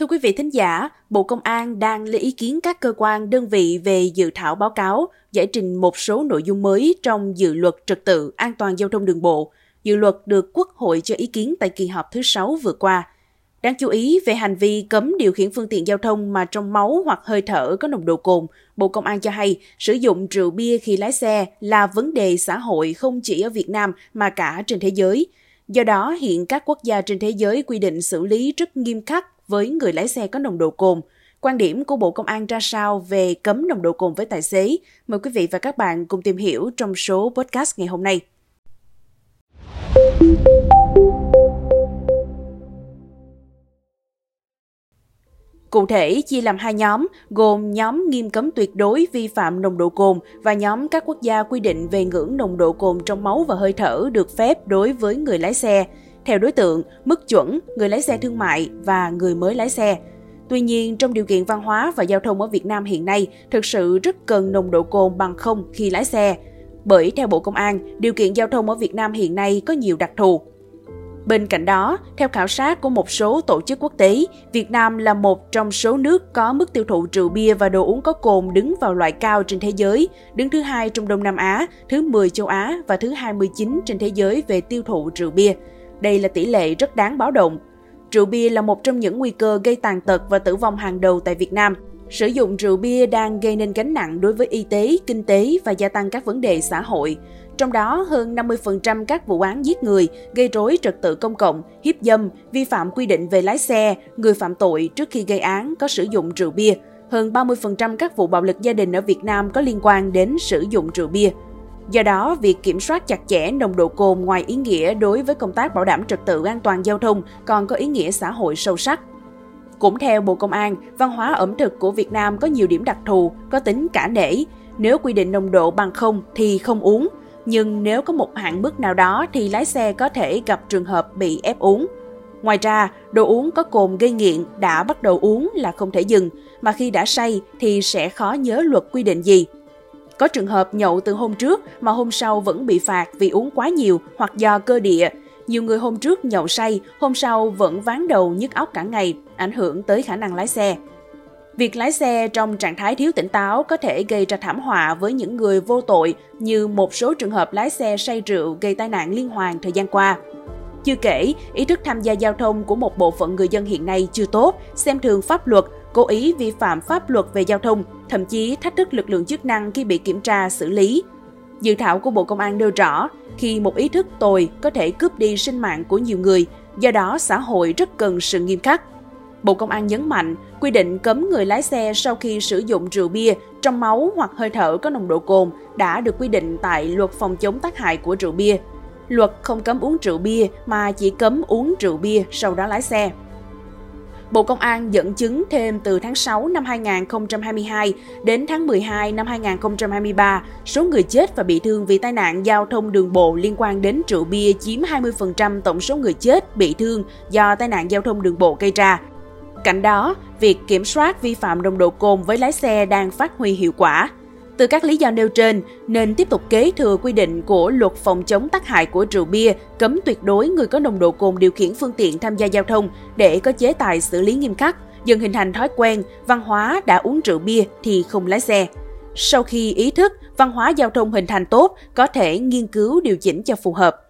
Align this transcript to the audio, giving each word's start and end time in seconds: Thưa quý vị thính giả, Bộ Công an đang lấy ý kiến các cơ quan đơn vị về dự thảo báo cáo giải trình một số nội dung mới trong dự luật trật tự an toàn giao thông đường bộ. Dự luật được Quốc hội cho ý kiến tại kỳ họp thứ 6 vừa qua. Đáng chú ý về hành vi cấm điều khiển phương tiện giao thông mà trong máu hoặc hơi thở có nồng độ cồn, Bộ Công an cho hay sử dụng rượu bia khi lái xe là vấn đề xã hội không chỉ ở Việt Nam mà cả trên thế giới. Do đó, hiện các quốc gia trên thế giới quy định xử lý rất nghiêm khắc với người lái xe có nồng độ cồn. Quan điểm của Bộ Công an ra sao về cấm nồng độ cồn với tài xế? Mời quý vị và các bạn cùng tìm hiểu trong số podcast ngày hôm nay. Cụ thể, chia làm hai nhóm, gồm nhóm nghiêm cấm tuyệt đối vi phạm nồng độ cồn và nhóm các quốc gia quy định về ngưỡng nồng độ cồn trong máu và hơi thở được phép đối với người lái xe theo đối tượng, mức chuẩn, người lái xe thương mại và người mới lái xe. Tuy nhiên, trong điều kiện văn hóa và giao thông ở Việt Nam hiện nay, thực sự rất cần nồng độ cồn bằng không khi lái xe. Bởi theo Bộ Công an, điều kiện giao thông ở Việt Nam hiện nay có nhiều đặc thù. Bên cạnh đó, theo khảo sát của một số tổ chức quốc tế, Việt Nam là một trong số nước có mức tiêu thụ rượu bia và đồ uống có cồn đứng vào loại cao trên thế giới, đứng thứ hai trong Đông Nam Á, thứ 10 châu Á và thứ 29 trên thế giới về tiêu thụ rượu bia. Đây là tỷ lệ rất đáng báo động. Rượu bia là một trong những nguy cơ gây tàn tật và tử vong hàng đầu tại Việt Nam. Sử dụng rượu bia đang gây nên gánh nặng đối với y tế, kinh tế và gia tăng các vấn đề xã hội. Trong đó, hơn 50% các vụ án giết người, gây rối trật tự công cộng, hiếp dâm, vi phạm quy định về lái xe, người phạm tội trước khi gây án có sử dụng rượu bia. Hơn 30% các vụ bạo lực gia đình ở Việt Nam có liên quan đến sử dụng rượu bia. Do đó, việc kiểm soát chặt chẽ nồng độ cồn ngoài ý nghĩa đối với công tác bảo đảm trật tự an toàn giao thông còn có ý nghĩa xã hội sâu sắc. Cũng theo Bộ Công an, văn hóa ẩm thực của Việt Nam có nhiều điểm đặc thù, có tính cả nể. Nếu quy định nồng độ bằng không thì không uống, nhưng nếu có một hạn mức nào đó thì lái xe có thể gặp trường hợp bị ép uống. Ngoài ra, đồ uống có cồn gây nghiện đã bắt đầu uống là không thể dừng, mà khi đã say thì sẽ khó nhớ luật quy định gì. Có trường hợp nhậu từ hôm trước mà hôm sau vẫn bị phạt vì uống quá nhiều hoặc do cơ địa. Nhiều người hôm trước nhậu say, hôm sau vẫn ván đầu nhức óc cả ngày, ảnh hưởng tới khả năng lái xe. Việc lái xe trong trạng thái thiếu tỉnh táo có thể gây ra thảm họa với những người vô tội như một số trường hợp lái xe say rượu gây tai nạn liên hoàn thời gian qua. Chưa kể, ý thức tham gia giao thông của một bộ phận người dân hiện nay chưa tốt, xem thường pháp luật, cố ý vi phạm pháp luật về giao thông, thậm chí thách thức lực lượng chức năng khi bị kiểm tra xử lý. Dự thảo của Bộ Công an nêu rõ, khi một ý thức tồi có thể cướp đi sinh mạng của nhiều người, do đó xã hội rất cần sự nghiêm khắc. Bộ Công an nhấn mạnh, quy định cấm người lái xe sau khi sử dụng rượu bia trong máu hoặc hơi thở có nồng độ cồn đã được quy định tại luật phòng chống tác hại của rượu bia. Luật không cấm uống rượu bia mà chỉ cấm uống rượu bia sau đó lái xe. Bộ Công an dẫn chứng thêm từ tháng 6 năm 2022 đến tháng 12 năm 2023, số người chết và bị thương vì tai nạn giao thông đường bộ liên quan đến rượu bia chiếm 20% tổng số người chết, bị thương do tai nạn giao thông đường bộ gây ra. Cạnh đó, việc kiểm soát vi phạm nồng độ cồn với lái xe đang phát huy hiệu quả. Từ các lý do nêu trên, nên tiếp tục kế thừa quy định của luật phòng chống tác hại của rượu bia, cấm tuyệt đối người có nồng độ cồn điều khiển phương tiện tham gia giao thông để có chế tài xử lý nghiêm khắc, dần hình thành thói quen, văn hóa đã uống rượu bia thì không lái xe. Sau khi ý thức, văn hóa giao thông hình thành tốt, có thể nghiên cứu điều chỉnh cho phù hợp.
Thưa 0.00 0.06
quý 0.06 0.18
vị 0.18 0.32
thính 0.32 0.50
giả, 0.50 0.88
Bộ 1.10 1.22
Công 1.22 1.40
an 1.42 1.78
đang 1.78 2.04
lấy 2.04 2.20
ý 2.20 2.30
kiến 2.30 2.60
các 2.60 2.80
cơ 2.80 2.92
quan 2.96 3.30
đơn 3.30 3.48
vị 3.48 3.80
về 3.84 4.02
dự 4.02 4.30
thảo 4.34 4.54
báo 4.54 4.70
cáo 4.70 5.08
giải 5.32 5.46
trình 5.46 5.74
một 5.74 5.98
số 5.98 6.22
nội 6.22 6.42
dung 6.42 6.62
mới 6.62 6.94
trong 7.02 7.38
dự 7.38 7.54
luật 7.54 7.74
trật 7.86 8.04
tự 8.04 8.32
an 8.36 8.52
toàn 8.58 8.78
giao 8.78 8.88
thông 8.88 9.04
đường 9.04 9.22
bộ. 9.22 9.52
Dự 9.84 9.96
luật 9.96 10.16
được 10.26 10.50
Quốc 10.52 10.68
hội 10.74 11.00
cho 11.00 11.14
ý 11.14 11.26
kiến 11.26 11.54
tại 11.60 11.68
kỳ 11.68 11.86
họp 11.86 12.06
thứ 12.12 12.20
6 12.24 12.58
vừa 12.62 12.72
qua. 12.72 13.08
Đáng 13.62 13.74
chú 13.78 13.88
ý 13.88 14.20
về 14.26 14.34
hành 14.34 14.56
vi 14.56 14.86
cấm 14.90 15.18
điều 15.18 15.32
khiển 15.32 15.50
phương 15.50 15.68
tiện 15.68 15.86
giao 15.86 15.98
thông 15.98 16.32
mà 16.32 16.44
trong 16.44 16.72
máu 16.72 17.02
hoặc 17.04 17.20
hơi 17.24 17.42
thở 17.42 17.76
có 17.80 17.88
nồng 17.88 18.04
độ 18.04 18.16
cồn, 18.16 18.46
Bộ 18.76 18.88
Công 18.88 19.04
an 19.04 19.20
cho 19.20 19.30
hay 19.30 19.56
sử 19.78 19.92
dụng 19.92 20.26
rượu 20.30 20.50
bia 20.50 20.78
khi 20.78 20.96
lái 20.96 21.12
xe 21.12 21.46
là 21.60 21.86
vấn 21.86 22.14
đề 22.14 22.36
xã 22.36 22.58
hội 22.58 22.92
không 22.92 23.20
chỉ 23.20 23.40
ở 23.40 23.50
Việt 23.50 23.68
Nam 23.68 23.92
mà 24.14 24.30
cả 24.30 24.62
trên 24.66 24.80
thế 24.80 24.88
giới. 24.88 25.26
Do 25.68 25.84
đó, 25.84 26.10
hiện 26.10 26.46
các 26.46 26.62
quốc 26.66 26.78
gia 26.84 27.00
trên 27.00 27.18
thế 27.18 27.30
giới 27.30 27.62
quy 27.62 27.78
định 27.78 28.02
xử 28.02 28.26
lý 28.26 28.54
rất 28.56 28.76
nghiêm 28.76 29.04
khắc 29.04 29.26
với 29.50 29.70
người 29.70 29.92
lái 29.92 30.08
xe 30.08 30.26
có 30.26 30.38
nồng 30.38 30.58
độ 30.58 30.70
cồn. 30.70 31.00
Quan 31.40 31.58
điểm 31.58 31.84
của 31.84 31.96
Bộ 31.96 32.10
Công 32.10 32.26
an 32.26 32.46
ra 32.46 32.58
sao 32.60 32.98
về 32.98 33.34
cấm 33.34 33.68
nồng 33.68 33.82
độ 33.82 33.92
cồn 33.92 34.14
với 34.14 34.26
tài 34.26 34.42
xế? 34.42 34.76
Mời 35.06 35.18
quý 35.18 35.30
vị 35.30 35.48
và 35.50 35.58
các 35.58 35.78
bạn 35.78 36.06
cùng 36.06 36.22
tìm 36.22 36.36
hiểu 36.36 36.70
trong 36.76 36.94
số 36.94 37.32
podcast 37.36 37.78
ngày 37.78 37.86
hôm 37.86 38.02
nay. 38.02 38.20
Cụ 45.70 45.86
thể, 45.86 46.22
chia 46.26 46.40
làm 46.40 46.56
hai 46.58 46.74
nhóm, 46.74 47.06
gồm 47.30 47.70
nhóm 47.70 48.10
nghiêm 48.10 48.30
cấm 48.30 48.50
tuyệt 48.50 48.76
đối 48.76 49.06
vi 49.12 49.28
phạm 49.28 49.62
nồng 49.62 49.78
độ 49.78 49.88
cồn 49.88 50.18
và 50.42 50.52
nhóm 50.52 50.88
các 50.88 51.04
quốc 51.06 51.22
gia 51.22 51.42
quy 51.42 51.60
định 51.60 51.88
về 51.88 52.04
ngưỡng 52.04 52.36
nồng 52.36 52.56
độ 52.56 52.72
cồn 52.72 52.98
trong 53.06 53.22
máu 53.24 53.44
và 53.48 53.54
hơi 53.54 53.72
thở 53.72 54.10
được 54.12 54.36
phép 54.36 54.68
đối 54.68 54.92
với 54.92 55.16
người 55.16 55.38
lái 55.38 55.54
xe 55.54 55.86
theo 56.24 56.38
đối 56.38 56.52
tượng, 56.52 56.82
mức 57.04 57.28
chuẩn, 57.28 57.58
người 57.76 57.88
lái 57.88 58.02
xe 58.02 58.18
thương 58.18 58.38
mại 58.38 58.70
và 58.84 59.10
người 59.10 59.34
mới 59.34 59.54
lái 59.54 59.70
xe. 59.70 59.98
Tuy 60.48 60.60
nhiên, 60.60 60.96
trong 60.96 61.14
điều 61.14 61.24
kiện 61.24 61.44
văn 61.44 61.62
hóa 61.62 61.92
và 61.96 62.02
giao 62.02 62.20
thông 62.20 62.40
ở 62.40 62.46
Việt 62.46 62.66
Nam 62.66 62.84
hiện 62.84 63.04
nay, 63.04 63.26
thực 63.50 63.64
sự 63.64 63.98
rất 63.98 64.16
cần 64.26 64.52
nồng 64.52 64.70
độ 64.70 64.82
cồn 64.82 65.18
bằng 65.18 65.36
không 65.36 65.64
khi 65.72 65.90
lái 65.90 66.04
xe. 66.04 66.36
Bởi 66.84 67.12
theo 67.16 67.26
Bộ 67.26 67.40
Công 67.40 67.54
an, 67.54 68.00
điều 68.00 68.12
kiện 68.12 68.32
giao 68.32 68.46
thông 68.46 68.70
ở 68.70 68.76
Việt 68.76 68.94
Nam 68.94 69.12
hiện 69.12 69.34
nay 69.34 69.62
có 69.66 69.74
nhiều 69.74 69.96
đặc 69.96 70.10
thù. 70.16 70.42
Bên 71.26 71.46
cạnh 71.46 71.64
đó, 71.64 71.98
theo 72.16 72.28
khảo 72.28 72.48
sát 72.48 72.80
của 72.80 72.88
một 72.88 73.10
số 73.10 73.40
tổ 73.40 73.60
chức 73.60 73.78
quốc 73.80 73.92
tế, 73.96 74.24
Việt 74.52 74.70
Nam 74.70 74.98
là 74.98 75.14
một 75.14 75.52
trong 75.52 75.72
số 75.72 75.96
nước 75.96 76.32
có 76.32 76.52
mức 76.52 76.72
tiêu 76.72 76.84
thụ 76.84 77.06
rượu 77.12 77.28
bia 77.28 77.54
và 77.54 77.68
đồ 77.68 77.84
uống 77.84 78.02
có 78.02 78.12
cồn 78.12 78.54
đứng 78.54 78.74
vào 78.80 78.94
loại 78.94 79.12
cao 79.12 79.42
trên 79.42 79.60
thế 79.60 79.72
giới, 79.76 80.08
đứng 80.34 80.50
thứ 80.50 80.60
hai 80.60 80.88
trong 80.88 81.08
Đông 81.08 81.22
Nam 81.22 81.36
Á, 81.36 81.66
thứ 81.88 82.02
10 82.02 82.30
châu 82.30 82.46
Á 82.46 82.78
và 82.86 82.96
thứ 82.96 83.08
29 83.08 83.80
trên 83.84 83.98
thế 83.98 84.08
giới 84.08 84.42
về 84.48 84.60
tiêu 84.60 84.82
thụ 84.82 85.10
rượu 85.14 85.30
bia. 85.30 85.54
Đây 86.00 86.18
là 86.18 86.28
tỷ 86.28 86.46
lệ 86.46 86.74
rất 86.74 86.96
đáng 86.96 87.18
báo 87.18 87.30
động. 87.30 87.58
Rượu 88.10 88.26
bia 88.26 88.50
là 88.50 88.62
một 88.62 88.84
trong 88.84 89.00
những 89.00 89.18
nguy 89.18 89.30
cơ 89.30 89.60
gây 89.64 89.76
tàn 89.76 90.00
tật 90.00 90.22
và 90.28 90.38
tử 90.38 90.56
vong 90.56 90.76
hàng 90.76 91.00
đầu 91.00 91.20
tại 91.20 91.34
Việt 91.34 91.52
Nam. 91.52 91.74
Sử 92.10 92.26
dụng 92.26 92.56
rượu 92.56 92.76
bia 92.76 93.06
đang 93.06 93.40
gây 93.40 93.56
nên 93.56 93.72
gánh 93.72 93.94
nặng 93.94 94.20
đối 94.20 94.32
với 94.32 94.46
y 94.46 94.64
tế, 94.70 94.96
kinh 95.06 95.22
tế 95.22 95.58
và 95.64 95.72
gia 95.72 95.88
tăng 95.88 96.10
các 96.10 96.24
vấn 96.24 96.40
đề 96.40 96.60
xã 96.60 96.80
hội. 96.80 97.16
Trong 97.56 97.72
đó, 97.72 98.06
hơn 98.08 98.34
50% 98.34 99.04
các 99.04 99.26
vụ 99.26 99.40
án 99.40 99.64
giết 99.64 99.82
người, 99.82 100.08
gây 100.34 100.48
rối 100.52 100.78
trật 100.82 101.02
tự 101.02 101.14
công 101.14 101.34
cộng, 101.34 101.62
hiếp 101.84 101.94
dâm, 102.00 102.28
vi 102.52 102.64
phạm 102.64 102.90
quy 102.90 103.06
định 103.06 103.28
về 103.28 103.42
lái 103.42 103.58
xe, 103.58 103.94
người 104.16 104.34
phạm 104.34 104.54
tội 104.54 104.90
trước 104.94 105.10
khi 105.10 105.24
gây 105.28 105.38
án 105.38 105.74
có 105.78 105.88
sử 105.88 106.06
dụng 106.10 106.30
rượu 106.36 106.50
bia. 106.50 106.74
Hơn 107.10 107.32
30% 107.32 107.96
các 107.96 108.16
vụ 108.16 108.26
bạo 108.26 108.42
lực 108.42 108.60
gia 108.60 108.72
đình 108.72 108.92
ở 108.92 109.00
Việt 109.00 109.24
Nam 109.24 109.50
có 109.54 109.60
liên 109.60 109.78
quan 109.82 110.12
đến 110.12 110.36
sử 110.38 110.64
dụng 110.70 110.90
rượu 110.94 111.08
bia. 111.08 111.30
Do 111.90 112.02
đó, 112.02 112.36
việc 112.40 112.62
kiểm 112.62 112.80
soát 112.80 113.06
chặt 113.06 113.20
chẽ 113.26 113.50
nồng 113.50 113.76
độ 113.76 113.88
cồn 113.88 114.20
ngoài 114.20 114.44
ý 114.46 114.54
nghĩa 114.54 114.94
đối 114.94 115.22
với 115.22 115.34
công 115.34 115.52
tác 115.52 115.74
bảo 115.74 115.84
đảm 115.84 116.04
trật 116.04 116.20
tự 116.26 116.44
an 116.44 116.60
toàn 116.60 116.82
giao 116.82 116.98
thông 116.98 117.22
còn 117.44 117.66
có 117.66 117.76
ý 117.76 117.86
nghĩa 117.86 118.10
xã 118.10 118.30
hội 118.30 118.56
sâu 118.56 118.76
sắc. 118.76 119.00
Cũng 119.78 119.98
theo 119.98 120.20
Bộ 120.20 120.34
Công 120.34 120.52
an, 120.52 120.76
văn 120.98 121.10
hóa 121.10 121.32
ẩm 121.32 121.56
thực 121.58 121.78
của 121.78 121.92
Việt 121.92 122.12
Nam 122.12 122.38
có 122.38 122.46
nhiều 122.46 122.66
điểm 122.66 122.84
đặc 122.84 122.98
thù, 123.06 123.32
có 123.50 123.60
tính 123.60 123.88
cả 123.92 124.08
nể. 124.08 124.34
Nếu 124.78 124.98
quy 124.98 125.12
định 125.12 125.32
nồng 125.32 125.50
độ 125.50 125.70
bằng 125.70 125.92
không 125.92 126.22
thì 126.34 126.58
không 126.58 126.80
uống, 126.80 127.08
nhưng 127.46 127.82
nếu 127.82 128.02
có 128.02 128.12
một 128.12 128.36
hạn 128.36 128.62
mức 128.62 128.80
nào 128.80 128.94
đó 128.94 129.26
thì 129.32 129.48
lái 129.48 129.64
xe 129.64 129.92
có 129.92 130.08
thể 130.08 130.42
gặp 130.46 130.68
trường 130.68 130.84
hợp 130.84 131.16
bị 131.16 131.40
ép 131.42 131.58
uống. 131.58 131.86
Ngoài 132.42 132.58
ra, 132.62 132.92
đồ 133.12 133.26
uống 133.26 133.50
có 133.50 133.62
cồn 133.62 133.98
gây 133.98 134.10
nghiện 134.10 134.44
đã 134.58 134.82
bắt 134.82 135.02
đầu 135.02 135.18
uống 135.22 135.50
là 135.54 135.72
không 135.72 135.90
thể 135.90 136.00
dừng, 136.00 136.30
mà 136.60 136.72
khi 136.72 136.90
đã 136.90 137.04
say 137.04 137.42
thì 137.60 137.82
sẽ 137.82 138.08
khó 138.08 138.32
nhớ 138.32 138.62
luật 138.64 138.84
quy 138.92 139.02
định 139.02 139.22
gì. 139.22 139.46
Có 140.20 140.28
trường 140.28 140.46
hợp 140.46 140.74
nhậu 140.74 141.00
từ 141.00 141.12
hôm 141.12 141.34
trước 141.34 141.60
mà 141.80 141.92
hôm 141.92 142.10
sau 142.10 142.40
vẫn 142.40 142.66
bị 142.66 142.78
phạt 142.78 143.08
vì 143.18 143.28
uống 143.28 143.50
quá 143.50 143.68
nhiều 143.68 144.00
hoặc 144.16 144.32
do 144.36 144.58
cơ 144.58 144.80
địa. 144.80 145.08
Nhiều 145.46 145.62
người 145.62 145.78
hôm 145.78 145.96
trước 145.96 146.24
nhậu 146.24 146.48
say, 146.48 146.80
hôm 146.98 147.14
sau 147.14 147.50
vẫn 147.50 147.80
ván 147.80 148.08
đầu 148.08 148.30
nhức 148.30 148.54
óc 148.54 148.70
cả 148.74 148.82
ngày, 148.82 149.16
ảnh 149.36 149.52
hưởng 149.52 149.82
tới 149.82 150.02
khả 150.02 150.16
năng 150.16 150.34
lái 150.34 150.46
xe. 150.46 150.76
Việc 151.56 151.76
lái 151.76 151.92
xe 151.92 152.28
trong 152.28 152.56
trạng 152.56 152.76
thái 152.76 152.94
thiếu 152.94 153.12
tỉnh 153.16 153.28
táo 153.28 153.62
có 153.62 153.76
thể 153.76 154.04
gây 154.08 154.26
ra 154.26 154.36
thảm 154.36 154.60
họa 154.60 154.94
với 154.94 155.12
những 155.12 155.36
người 155.36 155.60
vô 155.60 155.80
tội 155.80 156.14
như 156.38 156.66
một 156.66 156.94
số 156.94 157.14
trường 157.14 157.30
hợp 157.30 157.52
lái 157.52 157.70
xe 157.70 157.96
say 157.96 158.22
rượu 158.26 158.58
gây 158.60 158.74
tai 158.74 158.88
nạn 158.88 159.14
liên 159.14 159.28
hoàn 159.28 159.58
thời 159.58 159.72
gian 159.72 159.86
qua. 159.86 160.18
Chưa 160.84 160.96
kể, 160.96 161.34
ý 161.54 161.64
thức 161.64 161.80
tham 161.84 162.00
gia 162.00 162.12
giao 162.12 162.32
thông 162.32 162.64
của 162.64 162.76
một 162.76 162.98
bộ 162.98 163.10
phận 163.10 163.36
người 163.36 163.48
dân 163.48 163.64
hiện 163.64 163.86
nay 163.86 164.08
chưa 164.12 164.26
tốt, 164.26 164.60
xem 164.74 164.98
thường 164.98 165.22
pháp 165.22 165.46
luật, 165.46 165.64
cố 165.92 166.06
ý 166.06 166.32
vi 166.38 166.50
phạm 166.50 166.80
pháp 166.80 167.10
luật 167.10 167.26
về 167.34 167.42
giao 167.42 167.58
thông, 167.58 167.84
thậm 168.08 168.24
chí 168.24 168.56
thách 168.56 168.76
thức 168.76 168.94
lực 168.94 169.10
lượng 169.10 169.24
chức 169.24 169.44
năng 169.44 169.72
khi 169.72 169.84
bị 169.84 169.98
kiểm 169.98 170.20
tra 170.20 170.48
xử 170.48 170.68
lý. 170.68 171.02
Dự 171.60 171.74
thảo 171.74 171.98
của 171.98 172.10
Bộ 172.10 172.24
Công 172.24 172.38
an 172.38 172.58
nêu 172.58 172.70
rõ, 172.76 173.08
khi 173.38 173.60
một 173.60 173.76
ý 173.76 173.88
thức 173.88 174.06
tồi 174.18 174.48
có 174.62 174.70
thể 174.70 174.90
cướp 174.90 175.18
đi 175.18 175.36
sinh 175.36 175.58
mạng 175.58 175.84
của 175.84 175.98
nhiều 175.98 176.18
người, 176.18 176.46
do 176.78 176.90
đó 176.90 177.18
xã 177.18 177.38
hội 177.38 177.74
rất 177.76 177.96
cần 177.96 178.20
sự 178.20 178.40
nghiêm 178.40 178.60
khắc. 178.60 178.82
Bộ 179.42 179.54
Công 179.54 179.70
an 179.70 179.86
nhấn 179.86 180.08
mạnh, 180.08 180.34
quy 180.60 180.70
định 180.70 180.98
cấm 180.98 181.30
người 181.30 181.46
lái 181.46 181.62
xe 181.62 181.92
sau 181.94 182.14
khi 182.14 182.40
sử 182.40 182.58
dụng 182.58 182.88
rượu 182.90 183.08
bia 183.08 183.34
trong 183.62 183.80
máu 183.80 184.12
hoặc 184.16 184.30
hơi 184.36 184.50
thở 184.50 184.78
có 184.82 184.90
nồng 184.90 185.08
độ 185.08 185.18
cồn 185.18 185.50
đã 185.76 186.00
được 186.00 186.14
quy 186.18 186.28
định 186.28 186.58
tại 186.62 186.88
luật 186.88 187.10
phòng 187.10 187.36
chống 187.36 187.58
tác 187.58 187.78
hại 187.78 187.96
của 187.96 188.16
rượu 188.20 188.32
bia. 188.32 188.56
Luật 189.08 189.32
không 189.42 189.60
cấm 189.60 189.80
uống 189.80 189.96
rượu 190.02 190.18
bia 190.18 190.46
mà 190.66 190.92
chỉ 190.92 191.10
cấm 191.10 191.42
uống 191.48 191.74
rượu 191.80 191.96
bia 191.96 192.22
sau 192.30 192.54
đó 192.54 192.66
lái 192.66 192.82
xe. 192.82 193.10
Bộ 194.30 194.42
Công 194.42 194.58
an 194.58 194.94
dẫn 194.94 195.14
chứng 195.14 195.44
thêm 195.50 195.80
từ 195.80 195.98
tháng 195.98 196.14
6 196.14 196.48
năm 196.48 196.64
2022 196.64 197.94
đến 198.24 198.46
tháng 198.46 198.66
12 198.66 199.12
năm 199.12 199.26
2023, 199.26 200.42
số 200.64 200.84
người 200.84 201.02
chết 201.02 201.36
và 201.36 201.42
bị 201.42 201.58
thương 201.58 201.86
vì 201.86 201.98
tai 201.98 202.12
nạn 202.12 202.46
giao 202.46 202.66
thông 202.66 202.92
đường 202.92 203.12
bộ 203.12 203.34
liên 203.34 203.54
quan 203.58 203.82
đến 203.82 204.02
rượu 204.08 204.24
bia 204.24 204.52
chiếm 204.52 204.80
20% 204.80 205.60
tổng 205.60 205.80
số 205.80 205.96
người 205.96 206.12
chết, 206.12 206.56
bị 206.56 206.74
thương 206.78 207.04
do 207.30 207.54
tai 207.54 207.68
nạn 207.68 207.90
giao 207.90 208.02
thông 208.02 208.22
đường 208.22 208.38
bộ 208.38 208.56
gây 208.60 208.72
ra. 208.74 209.00
Cạnh 209.64 209.82
đó, 209.82 210.14
việc 210.40 210.58
kiểm 210.66 210.84
soát 210.84 211.22
vi 211.22 211.34
phạm 211.34 211.62
nồng 211.62 211.78
độ 211.78 211.90
cồn 211.90 212.22
với 212.22 212.38
lái 212.38 212.52
xe 212.52 212.86
đang 212.86 213.10
phát 213.10 213.32
huy 213.38 213.52
hiệu 213.52 213.72
quả. 213.76 214.10
Từ 214.60 214.66
các 214.66 214.84
lý 214.84 214.96
do 214.96 215.10
nêu 215.10 215.28
trên, 215.28 215.62
nên 215.86 216.14
tiếp 216.14 216.30
tục 216.30 216.42
kế 216.50 216.70
thừa 216.70 216.96
quy 216.96 217.12
định 217.12 217.42
của 217.42 217.70
luật 217.70 217.92
phòng 217.92 218.22
chống 218.22 218.48
tác 218.48 218.66
hại 218.66 218.86
của 218.86 219.06
rượu 219.10 219.24
bia, 219.24 219.52
cấm 219.78 220.00
tuyệt 220.04 220.22
đối 220.22 220.48
người 220.48 220.66
có 220.66 220.78
nồng 220.78 220.98
độ 220.98 221.10
cồn 221.10 221.38
điều 221.38 221.50
khiển 221.50 221.74
phương 221.74 221.92
tiện 221.92 222.18
tham 222.18 222.36
gia 222.36 222.46
giao 222.46 222.64
thông 222.64 222.88
để 223.16 223.40
có 223.40 223.52
chế 223.52 223.72
tài 223.72 224.00
xử 224.00 224.20
lý 224.20 224.34
nghiêm 224.34 224.54
khắc, 224.54 224.76
dần 225.04 225.20
hình 225.20 225.32
thành 225.32 225.52
thói 225.52 225.68
quen, 225.76 226.02
văn 226.26 226.40
hóa 226.40 226.80
đã 226.86 226.96
uống 226.96 227.20
rượu 227.24 227.38
bia 227.38 227.64
thì 227.82 228.04
không 228.08 228.26
lái 228.26 228.40
xe. 228.40 228.66
Sau 229.14 229.42
khi 229.42 229.72
ý 229.72 229.90
thức, 229.90 230.12
văn 230.36 230.52
hóa 230.52 230.70
giao 230.70 230.90
thông 230.90 231.12
hình 231.12 231.26
thành 231.26 231.46
tốt, 231.46 231.76
có 231.94 232.06
thể 232.06 232.38
nghiên 232.38 232.66
cứu 232.66 233.00
điều 233.00 233.16
chỉnh 233.16 233.42
cho 233.42 233.56
phù 233.56 233.72
hợp. 233.72 234.09